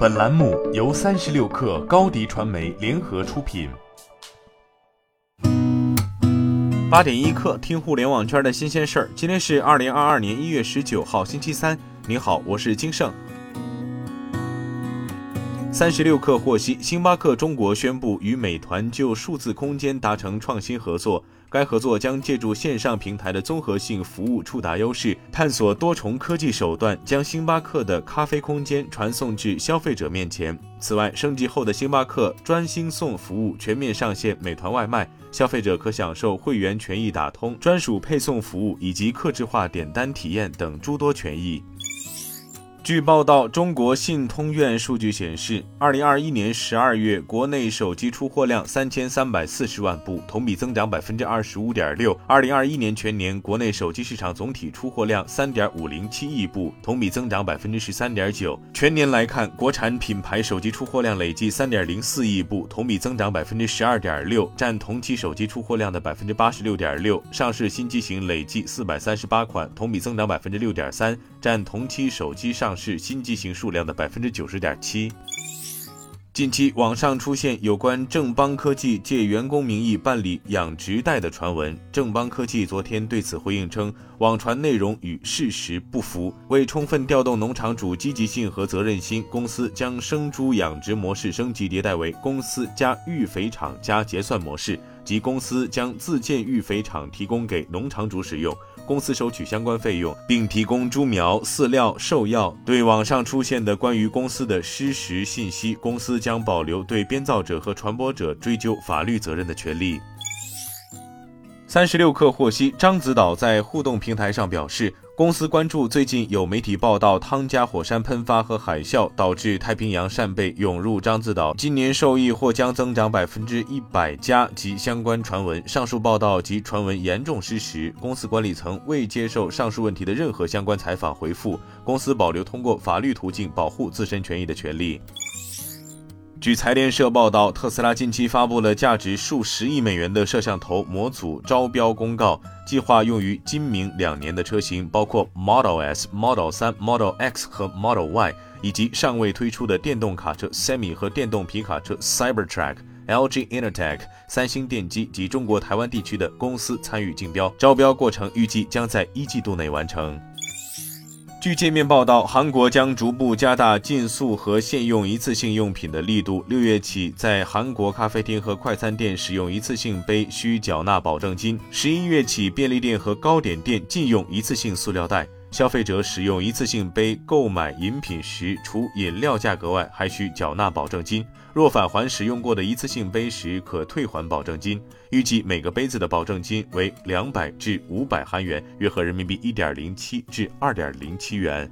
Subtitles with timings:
[0.00, 3.68] 本栏目由三十六氪高低传媒联合出品。
[6.90, 9.10] 八点一刻，听互联网圈的新鲜事儿。
[9.14, 11.78] 今天是二零二二年一月十九号，星期三。
[12.06, 13.12] 您好，我是金盛。
[15.72, 21.22] 三十六氪获悉，星巴克中国宣布与美团就数字空间达成创新合作。
[21.48, 30.58] 该合作将借助线上平台的综合性服务触达优势，探索多重科技手段，将星巴克的咖啡空间传送至消费者面前。
[30.80, 41.62] 此外，升级后的星巴克专星送服务全面上线美团外卖，消费者可享受会员权益打通、专属配送服务以及客制化点单体验等诸多权益。
[42.82, 52.18] 据报道，中国信通院数据显示，二零二一年十二月国内手机出货量三千三百四十万部，同比增长百分之二十五点六。
[52.26, 58.58] 二零二一年全年国内手机市场总体出货量三点五零七亿部，同比增长百分之十三点九。
[58.72, 67.22] 全年来看，国产品牌手机出货量累计三点零四亿部，同比增长百分之十二点六，占同期手机出货量的百分之八十六点六。
[67.30, 72.69] 上市新机型累计四百三十八款，同比增长百分之六点三，占同期手机上。
[72.76, 75.12] 是新机型数量的百分之九十点七。
[76.32, 86.32] 近期网上出现有关正邦科技借员工名义办理养殖贷的传闻，正邦科技昨天对此回应称，网传内容与事实不符。
[86.48, 98.56] 为充分调动农场主积极性和责任心，公司将生猪养殖模式升级迭代为公司加育肥场加结算模式，即公司将自建育肥场提供给农场主使用。
[98.90, 102.52] 公司收取相关费用，并提供猪苗、饲料、兽药。
[102.66, 110.00] 对网上出现的关于公司的失实信息，公司将保留对编造者和传播者追究法律责任的权利。
[111.70, 125.62] 三十六氪获悉，獐子岛在互动平台上表示，公司关注最近有媒体报道汤加火山喷发和海啸导致太平洋扇贝涌入獐子岛，今年受益或将增长百分之一百加及相关传闻。
[125.68, 135.00] 上述报道及传闻严重失实，公司管理层未接受上述问题的任何相关采访回复，公司保留通过法律途径保护自身权益的权利。
[136.40, 152.76] 据财联社报道，特斯拉近期发布了价值数十亿美元的摄像头模组招标公告，计划用于今明两年的车型，包括 Model S、Model 3、Model X 和 Model Y，以及尚未推出的电动卡车 Semi 和电动皮卡车 Cybertruck。
[153.06, 160.18] LG Innotek、三星电机及中国台湾地区的公司参与竞标，招标过程预计将在一季度内完成。
[161.40, 166.44] 据界面报道，韩国将逐步加大禁塑和限用一次性用品的力度。
[166.48, 175.26] 六月起，在韩国咖啡厅和快餐店使用一次性杯需缴纳保证金；十一月起，便利店和糕点店禁用一次性塑料袋。
[175.50, 181.26] 消费者使用一次性杯购买饮品时，除饮料价格外，还需缴纳保证金。
[181.52, 184.80] 若返还使用过的一次性杯时，可退还保证金。
[185.10, 191.68] 预计每个杯子的保证金为两百至五百韩元，约合人民币一点零七至二点零七元。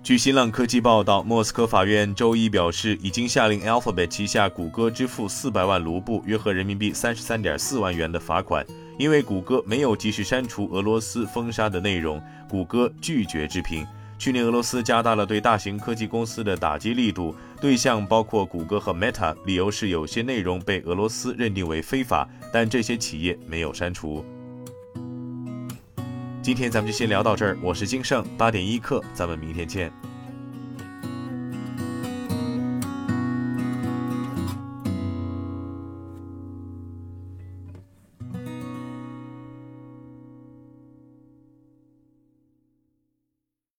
[0.00, 8.64] 据新浪科技报道，莫斯科法院周一表示，已经下令 Alphabet 旗下谷歌支付四百万卢布（约合人民币三十三点四万元）的罚款。
[8.98, 13.86] 因为谷歌没有及时删除俄罗斯封杀的内容，谷歌拒绝置评。
[14.18, 24.24] 去年，俄罗斯加大了对大型科技公司的打击力度，对象包括谷歌和 Meta，理由是有些内容被俄罗斯认定为非法，但这些企业没有删除。
[26.40, 29.92] 今天咱们就先聊到这儿，我是金盛，八点一刻，咱们明天见。